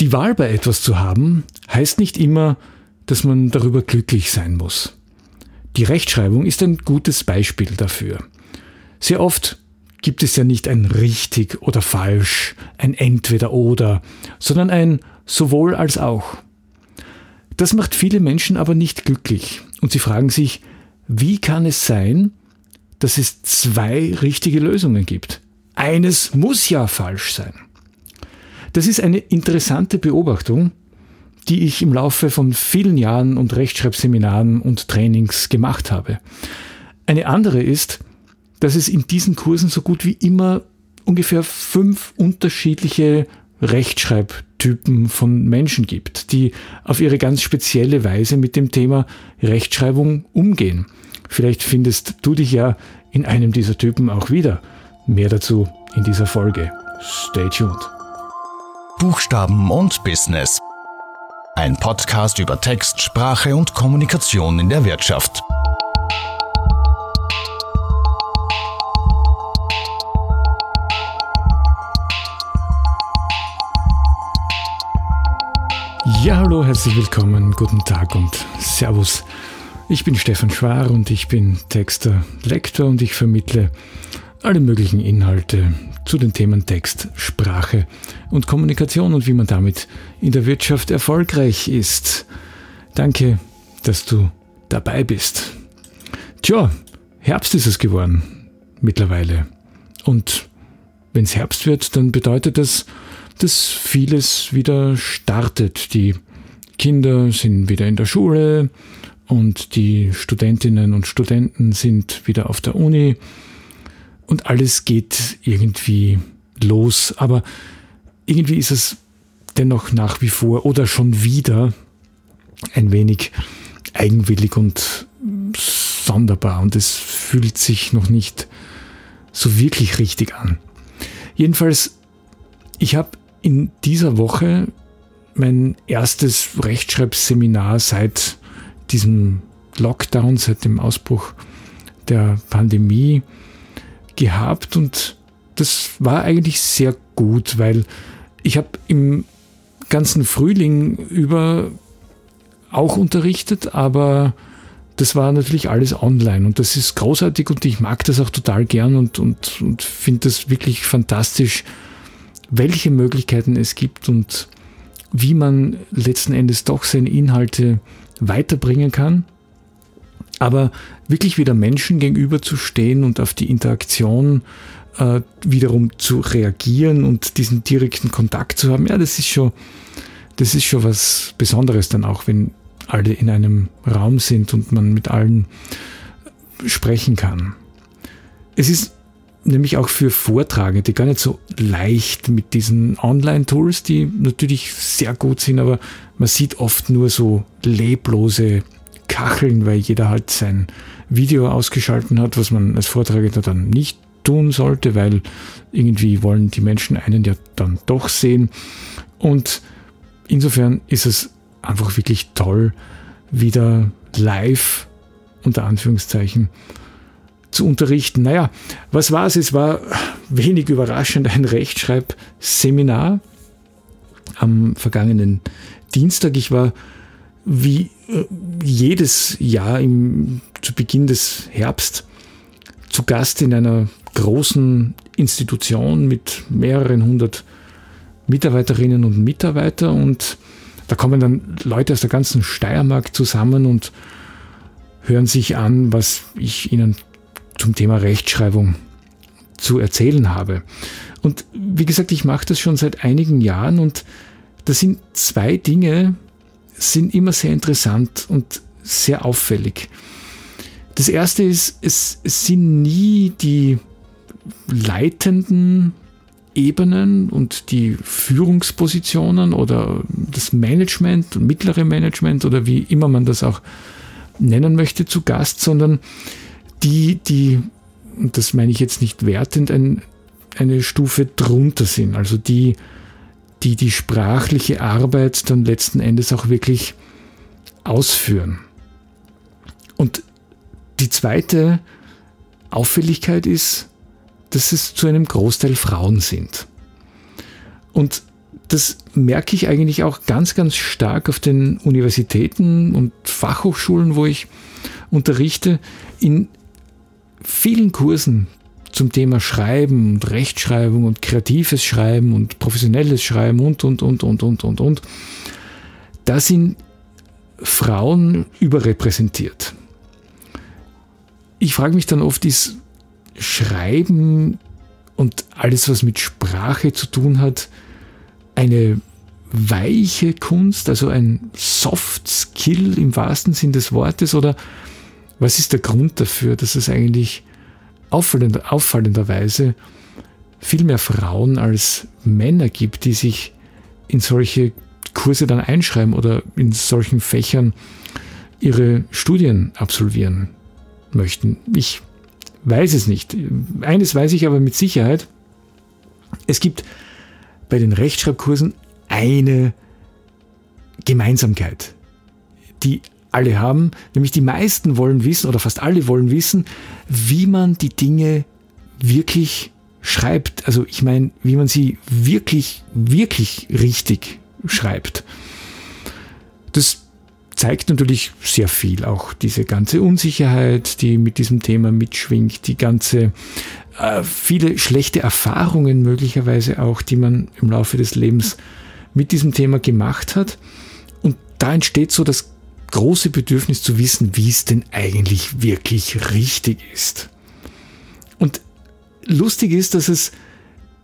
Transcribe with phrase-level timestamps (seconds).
[0.00, 2.56] Die Wahl bei etwas zu haben, heißt nicht immer,
[3.06, 4.98] dass man darüber glücklich sein muss.
[5.76, 8.18] Die Rechtschreibung ist ein gutes Beispiel dafür.
[9.00, 9.58] Sehr oft
[10.02, 14.02] gibt es ja nicht ein richtig oder falsch, ein entweder oder,
[14.38, 16.36] sondern ein sowohl als auch.
[17.56, 20.60] Das macht viele Menschen aber nicht glücklich und sie fragen sich,
[21.08, 22.32] wie kann es sein,
[22.98, 25.40] dass es zwei richtige Lösungen gibt?
[25.74, 27.54] Eines muss ja falsch sein.
[28.76, 30.70] Das ist eine interessante Beobachtung,
[31.48, 36.20] die ich im Laufe von vielen Jahren und Rechtschreibseminaren und Trainings gemacht habe.
[37.06, 38.00] Eine andere ist,
[38.60, 40.60] dass es in diesen Kursen so gut wie immer
[41.06, 43.26] ungefähr fünf unterschiedliche
[43.62, 46.52] Rechtschreibtypen von Menschen gibt, die
[46.84, 49.06] auf ihre ganz spezielle Weise mit dem Thema
[49.42, 50.84] Rechtschreibung umgehen.
[51.30, 52.76] Vielleicht findest du dich ja
[53.10, 54.60] in einem dieser Typen auch wieder.
[55.06, 55.66] Mehr dazu
[55.96, 56.70] in dieser Folge.
[57.00, 57.95] Stay tuned.
[58.98, 60.58] Buchstaben und Business.
[61.54, 65.42] Ein Podcast über Text, Sprache und Kommunikation in der Wirtschaft.
[76.22, 79.24] Ja, hallo, herzlich willkommen, guten Tag und Servus.
[79.90, 83.70] Ich bin Stefan Schwar und ich bin Texter, Lektor und ich vermittle
[84.46, 85.72] alle möglichen Inhalte
[86.04, 87.88] zu den Themen Text, Sprache
[88.30, 89.88] und Kommunikation und wie man damit
[90.20, 92.26] in der Wirtschaft erfolgreich ist.
[92.94, 93.40] Danke,
[93.82, 94.30] dass du
[94.68, 95.52] dabei bist.
[96.42, 96.70] Tja,
[97.18, 98.22] Herbst ist es geworden
[98.80, 99.46] mittlerweile.
[100.04, 100.48] Und
[101.12, 102.86] wenn es Herbst wird, dann bedeutet das,
[103.38, 105.92] dass vieles wieder startet.
[105.92, 106.14] Die
[106.78, 108.70] Kinder sind wieder in der Schule,
[109.28, 113.16] und die Studentinnen und Studenten sind wieder auf der Uni
[114.26, 116.18] und alles geht irgendwie
[116.62, 117.14] los.
[117.16, 117.42] Aber
[118.26, 118.96] irgendwie ist es
[119.56, 121.72] dennoch nach wie vor oder schon wieder
[122.74, 123.32] ein wenig
[123.94, 125.06] eigenwillig und
[125.56, 128.48] sonderbar und es fühlt sich noch nicht
[129.32, 130.58] so wirklich richtig an.
[131.34, 131.98] Jedenfalls,
[132.78, 133.10] ich habe
[133.42, 134.68] in dieser Woche
[135.34, 138.38] mein erstes Rechtschreibseminar seit
[138.90, 139.42] diesem
[139.76, 141.34] Lockdown, seit dem Ausbruch
[142.08, 143.22] der Pandemie
[144.16, 145.16] gehabt und
[145.54, 147.84] das war eigentlich sehr gut, weil
[148.42, 149.24] ich habe im
[149.88, 151.70] ganzen Frühling über
[152.70, 154.34] auch unterrichtet, aber
[154.96, 158.64] das war natürlich alles online und das ist großartig und ich mag das auch total
[158.64, 161.64] gern und, und, und finde das wirklich fantastisch,
[162.50, 164.48] welche Möglichkeiten es gibt und
[165.12, 167.80] wie man letzten Endes doch seine Inhalte
[168.20, 169.24] weiterbringen kann.
[170.38, 170.70] Aber
[171.08, 174.42] wirklich wieder Menschen gegenüber zu stehen und auf die Interaktion
[174.98, 179.52] äh, wiederum zu reagieren und diesen direkten Kontakt zu haben, ja, das ist schon,
[180.36, 182.50] das ist schon was Besonderes dann auch, wenn
[182.86, 185.46] alle in einem Raum sind und man mit allen
[186.66, 187.54] sprechen kann.
[188.54, 188.92] Es ist
[189.44, 195.40] nämlich auch für Vortragende gar nicht so leicht mit diesen Online-Tools, die natürlich sehr gut
[195.40, 195.78] sind, aber
[196.18, 198.62] man sieht oft nur so leblose
[199.16, 200.66] Kacheln, weil jeder halt sein
[201.08, 205.22] Video ausgeschalten hat, was man als Vortragender dann nicht tun sollte, weil
[205.72, 208.50] irgendwie wollen die Menschen einen ja dann doch sehen.
[209.18, 209.62] Und
[210.28, 211.30] insofern ist es
[211.62, 212.74] einfach wirklich toll,
[213.30, 214.86] wieder live
[215.44, 216.50] unter Anführungszeichen
[217.50, 218.20] zu unterrichten.
[218.20, 218.50] Naja,
[218.92, 219.36] was war es?
[219.36, 219.80] Es war
[220.28, 223.20] wenig überraschend ein Rechtschreibseminar
[224.38, 225.40] am vergangenen
[225.94, 226.36] Dienstag.
[226.36, 226.74] Ich war
[227.46, 227.90] wie
[228.62, 232.06] jedes Jahr im, zu Beginn des Herbst
[232.88, 237.44] zu Gast in einer großen Institution mit mehreren hundert
[238.26, 240.38] Mitarbeiterinnen und Mitarbeitern und
[240.88, 243.92] da kommen dann Leute aus der ganzen Steiermark zusammen und
[245.02, 246.96] hören sich an, was ich ihnen
[247.58, 248.76] zum Thema Rechtschreibung
[249.56, 250.62] zu erzählen habe.
[251.22, 254.04] Und wie gesagt, ich mache das schon seit einigen Jahren und
[254.64, 256.14] da sind zwei Dinge,
[256.78, 259.88] sind immer sehr interessant und sehr auffällig.
[260.94, 263.78] Das erste ist, es, sind nie die
[264.68, 265.92] leitenden
[266.54, 273.42] Ebenen und die Führungspositionen oder das Management und mittlere Management oder wie immer man das
[273.42, 273.60] auch
[274.38, 275.98] nennen möchte zu Gast, sondern
[276.82, 277.60] die, die,
[278.16, 280.02] und das meine ich jetzt nicht wertend, ein,
[280.56, 282.76] eine Stufe drunter sind, also die,
[283.66, 286.94] die die sprachliche Arbeit dann letzten Endes auch wirklich
[287.82, 288.60] ausführen.
[289.96, 290.22] Und
[291.00, 291.80] die zweite
[292.70, 293.88] Auffälligkeit ist,
[294.50, 296.68] dass es zu einem Großteil Frauen sind.
[297.92, 298.22] Und
[298.68, 304.46] das merke ich eigentlich auch ganz, ganz stark auf den Universitäten und Fachhochschulen, wo ich
[305.10, 305.80] unterrichte.
[306.20, 306.46] In
[307.42, 308.46] vielen Kursen
[308.96, 314.42] zum Thema Schreiben und Rechtschreibung und kreatives Schreiben und professionelles Schreiben und, und, und, und,
[314.42, 315.02] und, und, und.
[316.24, 316.76] Da sind
[317.58, 319.74] Frauen überrepräsentiert.
[321.58, 322.76] Ich frage mich dann oft, ist
[323.38, 324.58] Schreiben
[325.14, 327.68] und alles, was mit Sprache zu tun hat,
[328.54, 329.00] eine
[329.52, 334.34] weiche Kunst, also ein Soft Skill im wahrsten Sinn des Wortes?
[334.34, 334.56] Oder
[335.38, 337.42] was ist der Grund dafür, dass es eigentlich
[338.10, 339.74] auffallend, auffallenderweise
[340.58, 343.52] viel mehr Frauen als Männer gibt, die sich
[344.08, 344.72] in solche
[345.14, 347.72] Kurse dann einschreiben oder in solchen Fächern
[348.60, 350.50] ihre Studien absolvieren
[351.12, 351.58] möchten.
[351.74, 352.02] Ich
[352.64, 353.36] weiß es nicht.
[353.82, 355.28] Eines weiß ich aber mit Sicherheit.
[356.46, 356.84] Es gibt
[357.68, 358.74] bei den Rechtschreibkursen
[359.08, 359.72] eine
[361.04, 361.94] Gemeinsamkeit,
[362.82, 363.02] die
[363.36, 366.64] alle haben, nämlich die meisten wollen wissen oder fast alle wollen wissen,
[367.08, 368.44] wie man die Dinge
[368.98, 370.66] wirklich schreibt.
[370.66, 375.22] Also ich meine, wie man sie wirklich, wirklich richtig schreibt.
[376.72, 377.02] Das
[377.54, 383.32] zeigt natürlich sehr viel, auch diese ganze Unsicherheit, die mit diesem Thema mitschwingt, die ganze
[383.98, 388.56] äh, viele schlechte Erfahrungen möglicherweise auch, die man im Laufe des Lebens
[389.14, 390.58] mit diesem Thema gemacht hat.
[391.22, 392.50] Und da entsteht so das
[392.90, 397.28] große Bedürfnis zu wissen, wie es denn eigentlich wirklich richtig ist.
[398.38, 398.60] Und
[399.24, 400.32] lustig ist, dass es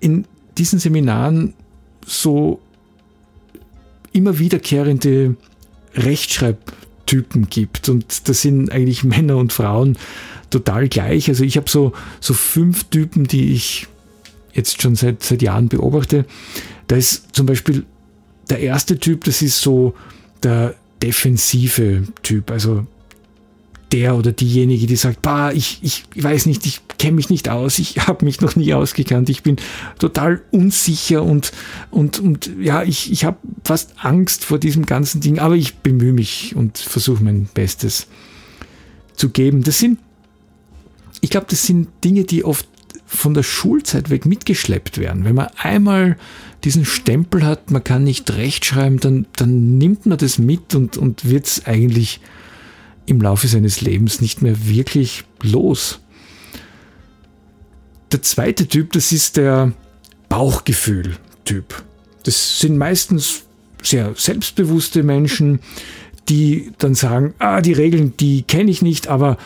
[0.00, 0.26] in
[0.58, 1.54] diesen Seminaren
[2.04, 2.60] so
[4.12, 5.36] immer wiederkehrende
[5.94, 7.88] Rechtschreibtypen gibt.
[7.88, 9.96] Und das sind eigentlich Männer und Frauen
[10.50, 11.28] total gleich.
[11.28, 13.86] Also ich habe so, so fünf Typen, die ich
[14.52, 16.26] jetzt schon seit, seit Jahren beobachte.
[16.88, 17.86] Da ist zum Beispiel
[18.50, 19.94] der erste Typ, das ist so
[20.42, 22.50] der defensive Typ.
[22.50, 22.86] Also
[23.92, 27.78] der oder diejenige, die sagt, bah, ich, ich weiß nicht, ich kenne mich nicht aus,
[27.78, 29.56] ich habe mich noch nie ausgekannt, ich bin
[29.98, 31.52] total unsicher und,
[31.90, 36.12] und, und ja, ich, ich habe fast Angst vor diesem ganzen Ding, aber ich bemühe
[36.12, 38.06] mich und versuche mein Bestes
[39.14, 39.62] zu geben.
[39.62, 39.98] Das sind,
[41.20, 42.66] ich glaube, das sind Dinge, die oft
[43.14, 45.24] von der Schulzeit weg mitgeschleppt werden.
[45.24, 46.16] Wenn man einmal
[46.64, 51.28] diesen Stempel hat, man kann nicht rechtschreiben, dann, dann nimmt man das mit und, und
[51.28, 52.20] wird es eigentlich
[53.04, 56.00] im Laufe seines Lebens nicht mehr wirklich los.
[58.12, 59.72] Der zweite Typ, das ist der
[60.28, 61.82] Bauchgefühl-Typ.
[62.22, 63.42] Das sind meistens
[63.82, 65.60] sehr selbstbewusste Menschen,
[66.28, 69.36] die dann sagen, ah, die Regeln, die kenne ich nicht, aber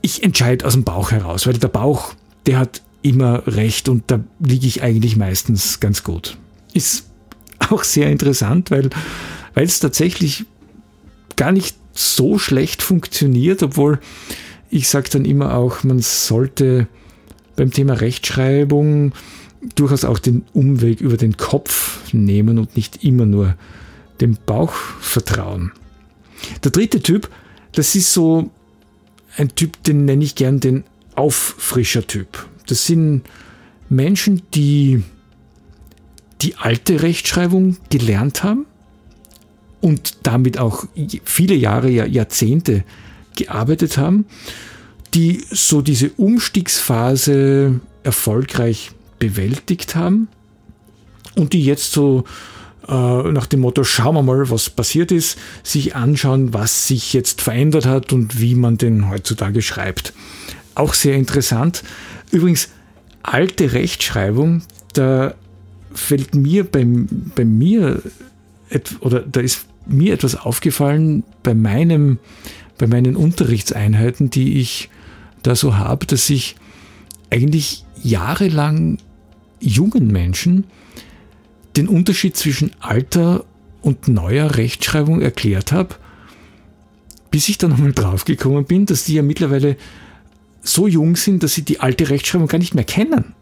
[0.00, 2.14] ich entscheide aus dem Bauch heraus, weil der Bauch,
[2.46, 6.36] der hat immer recht und da liege ich eigentlich meistens ganz gut.
[6.72, 7.06] Ist
[7.58, 8.90] auch sehr interessant, weil,
[9.54, 10.44] weil es tatsächlich
[11.36, 13.98] gar nicht so schlecht funktioniert, obwohl
[14.70, 16.86] ich sage dann immer auch, man sollte
[17.56, 19.12] beim Thema Rechtschreibung
[19.74, 23.56] durchaus auch den Umweg über den Kopf nehmen und nicht immer nur
[24.20, 25.72] dem Bauch vertrauen.
[26.64, 27.28] Der dritte Typ,
[27.72, 28.50] das ist so
[29.36, 32.46] ein Typ, den nenne ich gern den Auffrischer-Typ.
[32.70, 33.22] Das sind
[33.88, 35.02] Menschen, die
[36.42, 38.66] die alte Rechtschreibung gelernt haben
[39.80, 40.86] und damit auch
[41.24, 42.84] viele Jahre, Jahrzehnte
[43.36, 44.26] gearbeitet haben,
[45.14, 50.28] die so diese Umstiegsphase erfolgreich bewältigt haben
[51.36, 52.24] und die jetzt so
[52.88, 57.42] äh, nach dem Motto, schauen wir mal, was passiert ist, sich anschauen, was sich jetzt
[57.42, 60.12] verändert hat und wie man den heutzutage schreibt.
[60.74, 61.82] Auch sehr interessant.
[62.30, 62.70] Übrigens,
[63.22, 65.34] alte Rechtschreibung, da
[65.92, 66.86] fällt mir bei,
[67.34, 68.02] bei mir,
[69.00, 72.18] oder da ist mir etwas aufgefallen bei meinem,
[72.78, 74.90] bei meinen Unterrichtseinheiten, die ich
[75.42, 76.56] da so habe, dass ich
[77.30, 78.98] eigentlich jahrelang
[79.60, 80.64] jungen Menschen
[81.76, 83.44] den Unterschied zwischen alter
[83.82, 85.96] und neuer Rechtschreibung erklärt habe,
[87.30, 89.76] bis ich dann nochmal draufgekommen bin, dass die ja mittlerweile
[90.62, 93.34] so jung sind, dass sie die alte Rechtschreibung gar nicht mehr kennen.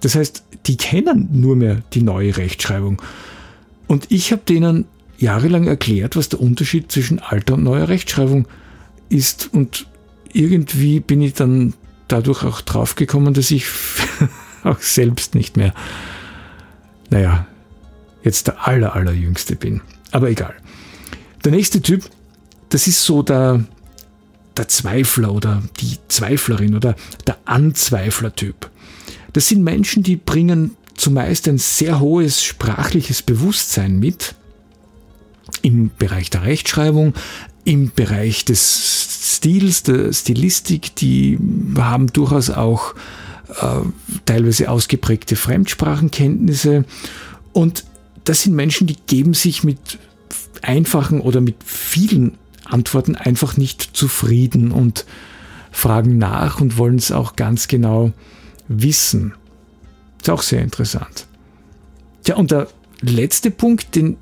[0.00, 3.00] Das heißt, die kennen nur mehr die neue Rechtschreibung.
[3.86, 4.86] Und ich habe denen
[5.18, 8.46] jahrelang erklärt, was der Unterschied zwischen alter und neuer Rechtschreibung
[9.08, 9.50] ist.
[9.52, 9.86] Und
[10.32, 11.74] irgendwie bin ich dann
[12.08, 13.66] dadurch auch draufgekommen, dass ich
[14.64, 15.74] auch selbst nicht mehr,
[17.10, 17.46] naja,
[18.22, 19.80] jetzt der aller, allerjüngste bin.
[20.10, 20.54] Aber egal.
[21.44, 22.08] Der nächste Typ,
[22.68, 23.64] das ist so der,
[24.56, 28.70] der Zweifler oder die Zweiflerin oder der Anzweifler-Typ.
[29.32, 34.34] Das sind Menschen, die bringen zumeist ein sehr hohes sprachliches Bewusstsein mit
[35.62, 37.14] im Bereich der Rechtschreibung,
[37.64, 41.38] im Bereich des Stils, der Stilistik, die
[41.76, 42.94] haben durchaus auch
[43.60, 43.80] äh,
[44.26, 46.84] teilweise ausgeprägte Fremdsprachenkenntnisse
[47.52, 47.84] und
[48.24, 49.98] das sind Menschen, die geben sich mit
[50.62, 52.38] einfachen oder mit vielen
[52.72, 55.04] Antworten einfach nicht zufrieden und
[55.70, 58.12] fragen nach und wollen es auch ganz genau
[58.68, 59.34] wissen.
[60.20, 61.26] Ist auch sehr interessant.
[62.24, 62.68] Tja, und der
[63.00, 64.16] letzte Punkt, den,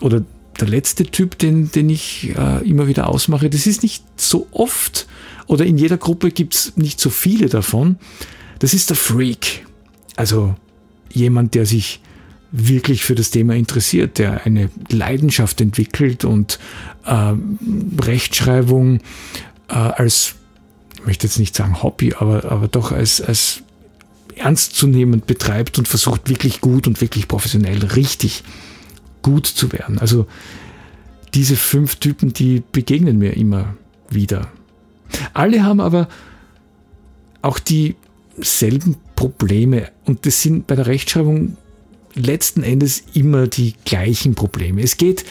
[0.00, 0.24] oder
[0.60, 5.06] der letzte Typ, den, den ich äh, immer wieder ausmache, das ist nicht so oft
[5.46, 7.96] oder in jeder Gruppe gibt es nicht so viele davon.
[8.60, 9.66] Das ist der Freak.
[10.16, 10.54] Also
[11.10, 12.00] jemand, der sich
[12.56, 16.60] wirklich für das Thema interessiert, der eine Leidenschaft entwickelt und
[17.04, 17.32] äh,
[18.00, 19.00] Rechtschreibung
[19.68, 20.36] äh, als,
[20.94, 23.62] ich möchte jetzt nicht sagen Hobby, aber, aber doch als, als
[24.36, 28.44] ernstzunehmend betreibt und versucht wirklich gut und wirklich professionell richtig
[29.22, 29.98] gut zu werden.
[29.98, 30.26] Also
[31.34, 33.74] diese fünf Typen, die begegnen mir immer
[34.10, 34.46] wieder.
[35.32, 36.08] Alle haben aber
[37.42, 41.56] auch dieselben Probleme und das sind bei der Rechtschreibung
[42.14, 44.82] letzten Endes immer die gleichen Probleme.
[44.82, 45.24] Es geht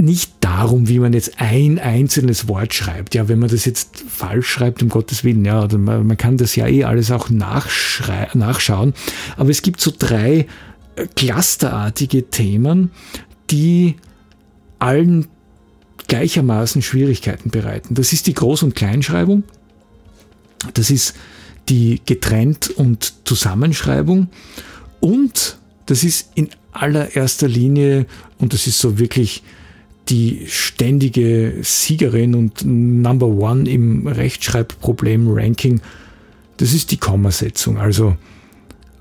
[0.00, 3.14] nicht darum, wie man jetzt ein einzelnes Wort schreibt.
[3.14, 6.56] Ja, wenn man das jetzt falsch schreibt, um Gottes Willen, ja, man, man kann das
[6.56, 8.94] ja eh alles auch nachschauen.
[9.36, 10.46] Aber es gibt so drei
[10.96, 12.90] äh, clusterartige Themen,
[13.50, 13.96] die
[14.78, 15.26] allen
[16.08, 17.94] gleichermaßen Schwierigkeiten bereiten.
[17.94, 19.44] Das ist die Groß- und Kleinschreibung.
[20.74, 21.14] Das ist
[21.68, 24.28] die Getrennt- und Zusammenschreibung.
[25.00, 25.59] Und
[25.90, 28.06] das ist in allererster Linie,
[28.38, 29.42] und das ist so wirklich
[30.08, 35.80] die ständige Siegerin und Number One im Rechtschreibproblem-Ranking,
[36.58, 37.78] das ist die Kommasetzung.
[37.78, 38.16] Also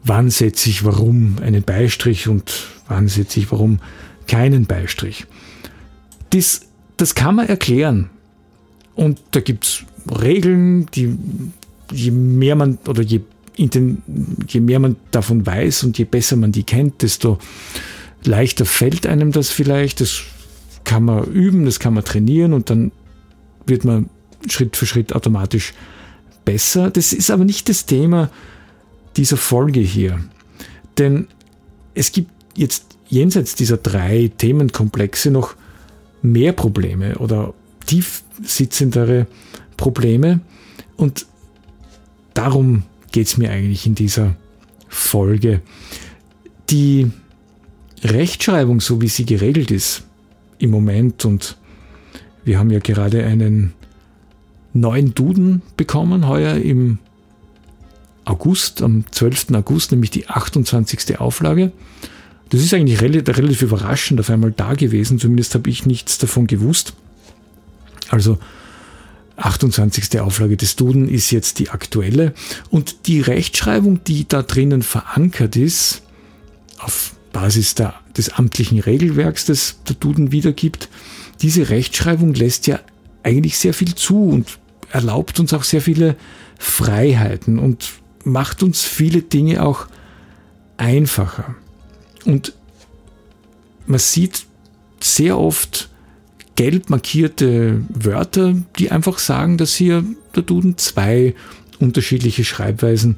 [0.03, 2.51] wann setze ich warum einen Beistrich und
[2.88, 3.79] wann setze ich warum
[4.25, 5.27] keinen Beistrich.
[6.31, 6.62] Das,
[6.98, 8.10] das kann man erklären.
[8.96, 9.84] Und da gibt es
[10.19, 11.15] Regeln, die
[11.91, 13.22] je mehr man oder je,
[13.60, 17.38] je mehr man davon weiß und je besser man die kennt, desto
[18.24, 20.01] leichter fällt einem das vielleicht.
[20.01, 20.22] Das
[20.84, 22.92] kann man üben, das kann man trainieren und dann
[23.66, 24.10] wird man
[24.48, 25.74] Schritt für Schritt automatisch
[26.46, 26.89] besser.
[26.89, 28.30] Das ist aber nicht das Thema
[29.18, 30.20] dieser Folge hier.
[30.98, 31.28] Denn
[31.94, 35.56] es gibt jetzt jenseits dieser drei Themenkomplexe noch
[36.22, 37.54] mehr Probleme oder
[37.86, 39.28] tiefsitzendere
[39.78, 40.39] Probleme.
[40.96, 41.25] Und
[42.34, 44.36] darum geht es mir eigentlich in dieser
[44.88, 45.62] Folge.
[46.70, 47.12] Die
[48.04, 50.04] Rechtschreibung, so wie sie geregelt ist
[50.58, 51.58] im Moment, und
[52.44, 53.74] wir haben ja gerade einen
[54.74, 57.00] neuen Duden bekommen, heuer im
[58.25, 59.48] August, am 12.
[59.54, 61.20] August, nämlich die 28.
[61.20, 61.72] Auflage.
[62.50, 66.48] Das ist eigentlich relativ, relativ überraschend auf einmal da gewesen, zumindest habe ich nichts davon
[66.48, 66.94] gewusst.
[68.10, 68.38] Also
[69.39, 70.19] 28.
[70.19, 72.34] Auflage des Duden ist jetzt die aktuelle
[72.69, 76.03] und die Rechtschreibung, die da drinnen verankert ist,
[76.79, 80.89] auf Basis der, des amtlichen Regelwerks, das der Duden wiedergibt,
[81.41, 82.79] diese Rechtschreibung lässt ja
[83.24, 84.60] eigentlich sehr viel zu und
[84.91, 86.15] erlaubt uns auch sehr viele
[86.58, 87.89] Freiheiten und
[88.24, 89.88] macht uns viele Dinge auch
[90.77, 91.55] einfacher.
[92.25, 92.53] Und
[93.86, 94.46] man sieht
[95.00, 95.89] sehr oft
[96.60, 100.04] gelb markierte Wörter, die einfach sagen, dass hier
[100.36, 101.34] der Duden zwei
[101.80, 103.16] unterschiedliche Schreibweisen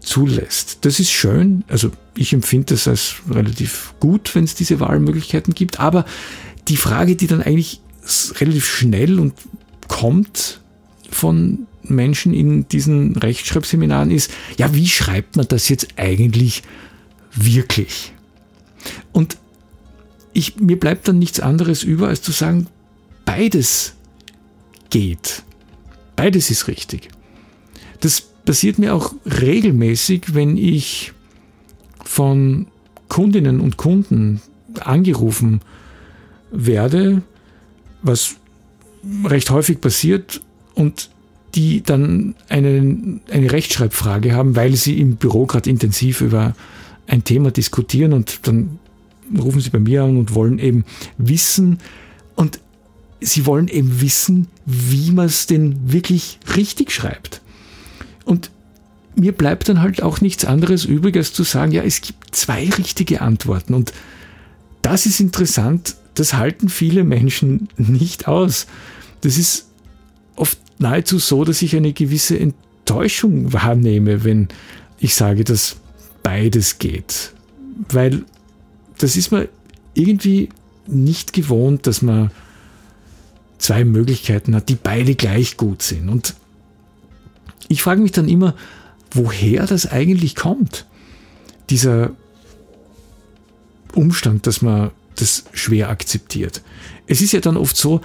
[0.00, 0.78] zulässt.
[0.80, 5.78] Das ist schön, also ich empfinde das als relativ gut, wenn es diese Wahlmöglichkeiten gibt,
[5.78, 6.06] aber
[6.68, 7.82] die Frage, die dann eigentlich
[8.40, 9.34] relativ schnell und
[9.86, 10.62] kommt
[11.10, 16.62] von Menschen in diesen Rechtschreibseminaren ist, ja, wie schreibt man das jetzt eigentlich
[17.34, 18.14] wirklich?
[19.12, 19.36] Und
[20.34, 22.66] ich, mir bleibt dann nichts anderes über, als zu sagen,
[23.24, 23.94] beides
[24.90, 25.42] geht.
[26.16, 27.08] Beides ist richtig.
[28.00, 31.12] Das passiert mir auch regelmäßig, wenn ich
[32.04, 32.66] von
[33.08, 34.42] Kundinnen und Kunden
[34.80, 35.60] angerufen
[36.50, 37.22] werde,
[38.02, 38.36] was
[39.24, 40.42] recht häufig passiert
[40.74, 41.10] und
[41.54, 46.54] die dann eine, eine Rechtschreibfrage haben, weil sie im Büro gerade intensiv über
[47.06, 48.78] ein Thema diskutieren und dann
[49.38, 50.84] rufen sie bei mir an und wollen eben
[51.18, 51.78] wissen
[52.34, 52.60] und
[53.20, 57.40] sie wollen eben wissen, wie man es denn wirklich richtig schreibt.
[58.24, 58.50] Und
[59.16, 62.68] mir bleibt dann halt auch nichts anderes übrig, als zu sagen, ja, es gibt zwei
[62.68, 63.74] richtige Antworten.
[63.74, 63.92] Und
[64.82, 68.66] das ist interessant, das halten viele Menschen nicht aus.
[69.20, 69.68] Das ist
[70.36, 74.48] oft nahezu so, dass ich eine gewisse Enttäuschung wahrnehme, wenn
[74.98, 75.76] ich sage, dass
[76.22, 77.32] beides geht.
[77.88, 78.24] Weil
[78.98, 79.48] das ist man
[79.94, 80.48] irgendwie
[80.86, 82.30] nicht gewohnt, dass man
[83.58, 86.08] zwei Möglichkeiten hat, die beide gleich gut sind.
[86.08, 86.34] Und
[87.68, 88.54] ich frage mich dann immer,
[89.10, 90.86] woher das eigentlich kommt.
[91.70, 92.10] Dieser
[93.94, 96.62] Umstand, dass man das schwer akzeptiert.
[97.06, 98.00] Es ist ja dann oft so,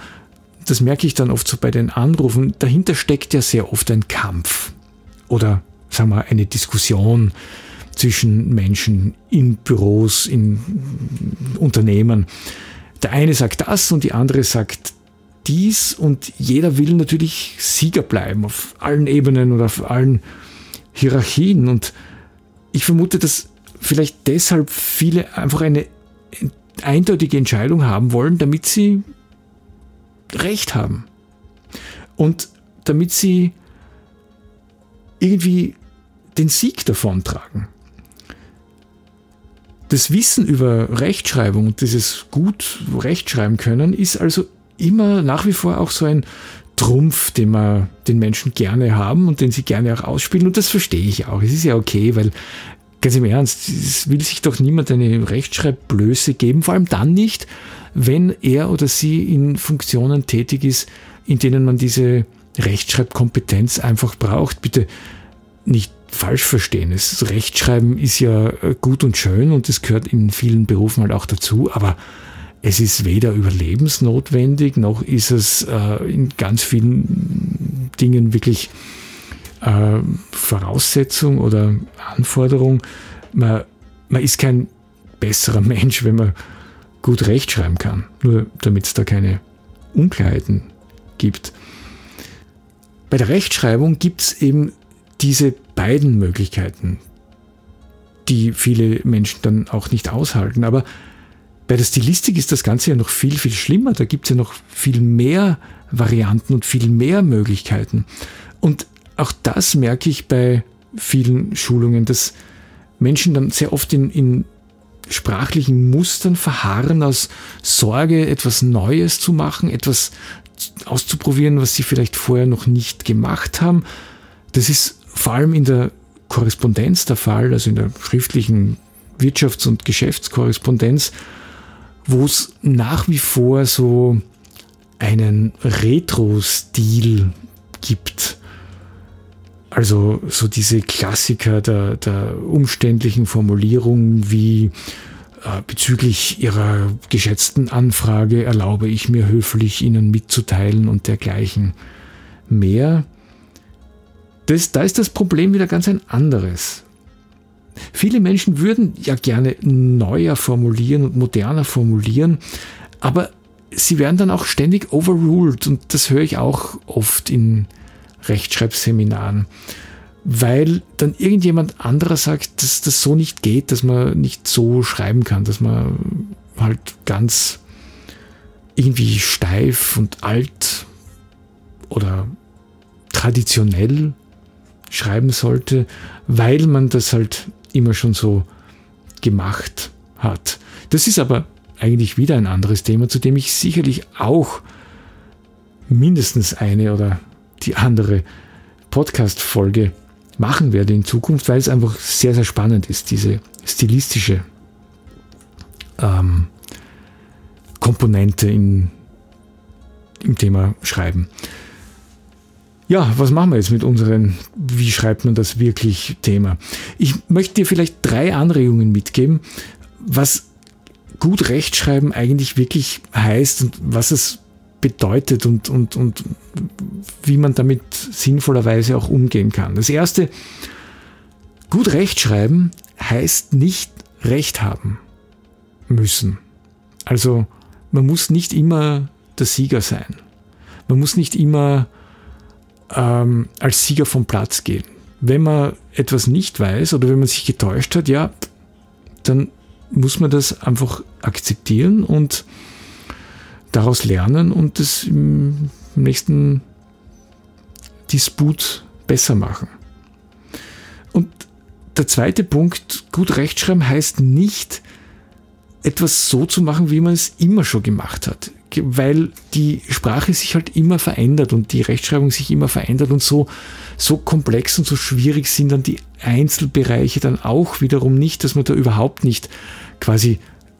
[0.66, 4.06] das merke ich dann oft so bei den Anrufen, dahinter steckt ja sehr oft ein
[4.08, 4.72] Kampf
[5.28, 7.32] oder sagen wir eine Diskussion
[7.94, 10.60] zwischen Menschen in Büros, in
[11.58, 12.26] Unternehmen.
[13.02, 14.94] Der eine sagt das und die andere sagt
[15.46, 20.22] dies und jeder will natürlich Sieger bleiben auf allen Ebenen oder auf allen
[20.92, 21.92] Hierarchien und
[22.72, 23.48] ich vermute, dass
[23.80, 25.86] vielleicht deshalb viele einfach eine
[26.82, 29.02] eindeutige Entscheidung haben wollen, damit sie
[30.32, 31.06] Recht haben.
[32.16, 32.48] Und
[32.84, 33.52] damit sie
[35.18, 35.74] irgendwie
[36.38, 37.68] den Sieg davontragen.
[39.90, 44.46] Das Wissen über Rechtschreibung und dieses gut Rechtschreiben können ist also
[44.78, 46.24] immer nach wie vor auch so ein
[46.76, 50.46] Trumpf, den wir den Menschen gerne haben und den sie gerne auch ausspielen.
[50.46, 51.42] Und das verstehe ich auch.
[51.42, 52.30] Es ist ja okay, weil
[53.00, 57.48] ganz im Ernst, es will sich doch niemand eine Rechtschreibblöße geben, vor allem dann nicht,
[57.92, 60.88] wenn er oder sie in Funktionen tätig ist,
[61.26, 62.26] in denen man diese
[62.58, 64.62] Rechtschreibkompetenz einfach braucht.
[64.62, 64.86] Bitte
[65.64, 66.90] nicht falsch verstehen.
[66.90, 71.26] Das Rechtschreiben ist ja gut und schön und es gehört in vielen Berufen halt auch
[71.26, 71.96] dazu, aber
[72.62, 78.70] es ist weder überlebensnotwendig, noch ist es äh, in ganz vielen Dingen wirklich
[79.62, 80.00] äh,
[80.30, 81.74] Voraussetzung oder
[82.14, 82.82] Anforderung.
[83.32, 83.64] Man,
[84.08, 84.68] man ist kein
[85.20, 86.34] besserer Mensch, wenn man
[87.02, 89.40] gut rechtschreiben kann, nur damit es da keine
[89.94, 90.62] Unklarheiten
[91.16, 91.52] gibt.
[93.08, 94.72] Bei der Rechtschreibung gibt es eben
[95.22, 96.98] diese beiden Möglichkeiten,
[98.28, 100.62] die viele Menschen dann auch nicht aushalten.
[100.62, 100.84] Aber
[101.68, 103.94] bei der Stilistik ist das Ganze ja noch viel, viel schlimmer.
[103.94, 105.58] Da gibt es ja noch viel mehr
[105.90, 108.04] Varianten und viel mehr Möglichkeiten.
[108.60, 110.64] Und auch das merke ich bei
[110.98, 112.34] vielen Schulungen, dass
[112.98, 114.44] Menschen dann sehr oft in, in
[115.08, 117.30] sprachlichen Mustern verharren aus
[117.62, 120.10] Sorge, etwas Neues zu machen, etwas
[120.84, 123.84] auszuprobieren, was sie vielleicht vorher noch nicht gemacht haben.
[124.52, 125.90] Das ist vor allem in der
[126.28, 128.78] Korrespondenz der Fall, also in der schriftlichen
[129.18, 131.12] Wirtschafts- und Geschäftskorrespondenz,
[132.06, 134.22] wo es nach wie vor so
[134.98, 137.34] einen Retro-Stil
[137.82, 138.38] gibt.
[139.68, 144.70] Also so diese Klassiker der, der umständlichen Formulierung wie
[145.44, 151.74] äh, bezüglich Ihrer geschätzten Anfrage erlaube ich mir höflich Ihnen mitzuteilen und dergleichen
[152.48, 153.04] mehr.
[154.50, 156.82] Das, da ist das Problem wieder ganz ein anderes.
[157.92, 162.38] Viele Menschen würden ja gerne neuer formulieren und moderner formulieren,
[162.98, 163.30] aber
[163.70, 167.68] sie werden dann auch ständig overruled und das höre ich auch oft in
[168.24, 169.46] Rechtschreibseminaren,
[170.24, 175.22] weil dann irgendjemand anderer sagt, dass das so nicht geht, dass man nicht so schreiben
[175.22, 177.60] kann, dass man halt ganz
[178.74, 180.86] irgendwie steif und alt
[181.88, 182.26] oder
[183.12, 184.12] traditionell
[184.90, 185.86] schreiben sollte,
[186.26, 188.44] weil man das halt immer schon so
[189.22, 190.58] gemacht hat.
[190.90, 191.46] Das ist aber
[191.78, 194.60] eigentlich wieder ein anderes Thema, zu dem ich sicherlich auch
[195.88, 197.20] mindestens eine oder
[197.62, 198.22] die andere
[198.90, 199.92] Podcast-Folge
[200.38, 204.42] machen werde in Zukunft, weil es einfach sehr, sehr spannend ist, diese stilistische
[205.98, 206.46] ähm,
[207.78, 208.90] Komponente in,
[210.22, 211.28] im Thema Schreiben.
[212.90, 216.56] Ja, was machen wir jetzt mit unseren, wie schreibt man das wirklich Thema?
[216.98, 219.38] Ich möchte dir vielleicht drei Anregungen mitgeben,
[220.00, 220.48] was
[221.20, 224.40] gut Rechtschreiben eigentlich wirklich heißt und was es
[224.80, 226.24] bedeutet und, und, und
[227.22, 229.76] wie man damit sinnvollerweise auch umgehen kann.
[229.76, 230.28] Das erste,
[231.70, 233.92] gut Rechtschreiben heißt nicht
[234.24, 234.98] Recht haben
[235.86, 236.38] müssen.
[237.04, 237.46] Also
[237.92, 240.16] man muss nicht immer der Sieger sein.
[240.88, 241.86] Man muss nicht immer
[242.94, 244.84] ähm, als Sieger vom Platz gehen.
[245.20, 248.30] Wenn man etwas nicht weiß oder wenn man sich getäuscht hat, ja,
[249.22, 249.48] dann
[249.90, 252.44] muss man das einfach akzeptieren und
[253.72, 256.62] daraus lernen und es im nächsten
[258.12, 259.68] Disput besser machen.
[261.12, 261.28] Und
[261.96, 264.82] der zweite Punkt, gut rechtschreiben heißt nicht,
[265.82, 268.50] etwas so zu machen, wie man es immer schon gemacht hat.
[268.82, 273.46] Weil die Sprache sich halt immer verändert und die Rechtschreibung sich immer verändert und so,
[273.96, 278.64] so komplex und so schwierig sind dann die Einzelbereiche dann auch wiederum nicht, dass man
[278.64, 279.48] da überhaupt nicht
[280.00, 280.38] quasi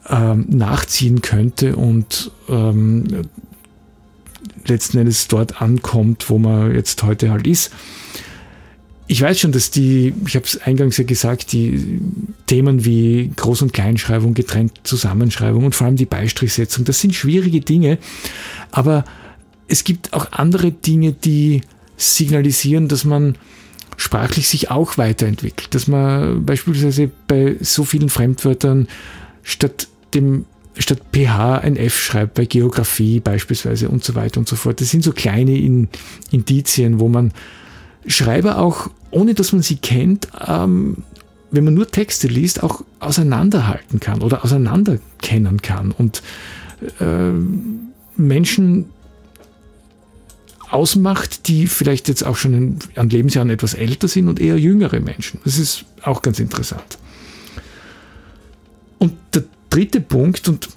[0.09, 3.27] ähm, nachziehen könnte und ähm,
[4.65, 7.71] letzten Endes dort ankommt, wo man jetzt heute halt ist.
[9.11, 11.99] Ich weiß schon, dass die, ich habe es eingangs ja gesagt, die
[12.47, 17.59] Themen wie Groß- und Kleinschreibung, getrennt Zusammenschreibung und vor allem die Beistrichsetzung, das sind schwierige
[17.59, 17.97] Dinge,
[18.71, 19.03] aber
[19.67, 21.59] es gibt auch andere Dinge, die
[21.97, 23.35] signalisieren, dass man
[23.97, 28.87] sprachlich sich auch weiterentwickelt, dass man beispielsweise bei so vielen Fremdwörtern
[29.43, 30.45] statt dem
[30.77, 34.79] statt pH ein F schreibt bei Geografie beispielsweise und so weiter und so fort.
[34.79, 35.57] Das sind so kleine
[36.31, 37.33] Indizien, wo man
[38.05, 41.03] Schreiber auch, ohne dass man sie kennt, ähm,
[41.51, 46.23] wenn man nur Texte liest, auch auseinanderhalten kann oder auseinanderkennen kann und
[46.99, 47.31] äh,
[48.15, 48.85] Menschen
[50.69, 55.41] ausmacht, die vielleicht jetzt auch schon an Lebensjahren etwas älter sind und eher jüngere Menschen.
[55.43, 56.97] Das ist auch ganz interessant.
[58.97, 60.69] Und der dritte Punkt, und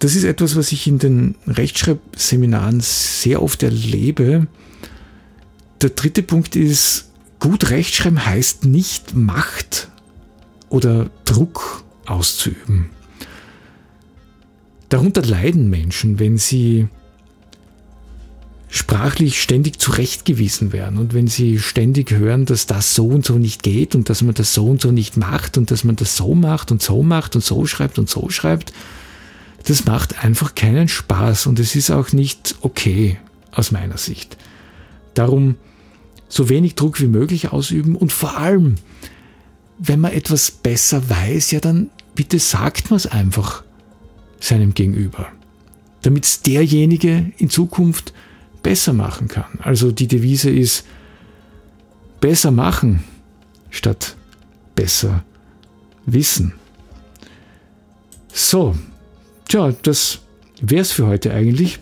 [0.00, 4.46] das ist etwas, was ich in den Rechtschreibseminaren sehr oft erlebe,
[5.80, 9.88] der dritte Punkt ist, gut Rechtschreiben heißt nicht Macht
[10.68, 12.90] oder Druck auszuüben.
[14.88, 16.88] Darunter leiden Menschen, wenn sie
[18.68, 23.62] sprachlich ständig zurechtgewiesen werden und wenn sie ständig hören, dass das so und so nicht
[23.64, 26.34] geht und dass man das so und so nicht macht und dass man das so
[26.34, 28.72] macht und so macht und so schreibt und so schreibt,
[29.66, 33.18] das macht einfach keinen Spaß und es ist auch nicht okay
[33.52, 34.36] aus meiner Sicht.
[35.14, 35.56] Darum
[36.30, 38.76] so wenig Druck wie möglich ausüben und vor allem,
[39.78, 43.64] wenn man etwas besser weiß, ja dann bitte sagt man es einfach
[44.38, 45.28] seinem Gegenüber,
[46.02, 48.14] damit es derjenige in Zukunft
[48.62, 49.58] besser machen kann.
[49.58, 50.84] Also die Devise ist
[52.20, 53.04] besser machen
[53.70, 54.16] statt
[54.74, 55.24] besser
[56.06, 56.54] wissen.
[58.32, 58.76] So,
[59.48, 60.20] tja, das
[60.60, 61.80] wäre es für heute eigentlich.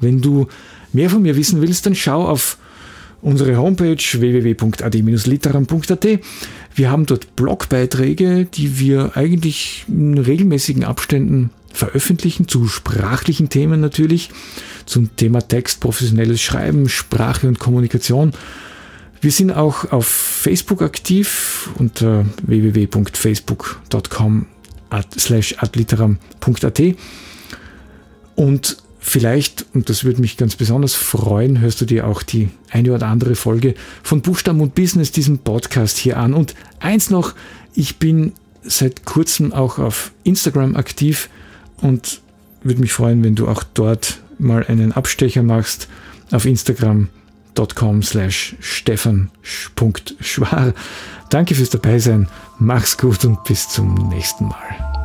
[0.00, 0.48] Wenn du
[0.92, 2.58] mehr von mir wissen willst, dann schau auf
[3.26, 6.06] unsere Homepage www.ad-literam.at.
[6.76, 14.30] Wir haben dort Blogbeiträge, die wir eigentlich in regelmäßigen Abständen veröffentlichen, zu sprachlichen Themen natürlich,
[14.86, 18.30] zum Thema Text, professionelles Schreiben, Sprache und Kommunikation.
[19.20, 24.46] Wir sind auch auf Facebook aktiv unter www.facebook.com
[24.88, 26.82] adliteram.at
[28.36, 28.76] und
[29.08, 33.06] Vielleicht, und das würde mich ganz besonders freuen, hörst du dir auch die eine oder
[33.06, 36.34] andere Folge von Buchstaben und Business, diesem Podcast hier an.
[36.34, 37.34] Und eins noch,
[37.72, 38.32] ich bin
[38.64, 41.30] seit kurzem auch auf Instagram aktiv
[41.76, 42.20] und
[42.64, 45.86] würde mich freuen, wenn du auch dort mal einen Abstecher machst
[46.32, 50.74] auf instagram.com slash stefan.schwar.
[51.30, 54.95] Danke fürs Dabeisein, mach's gut und bis zum nächsten Mal.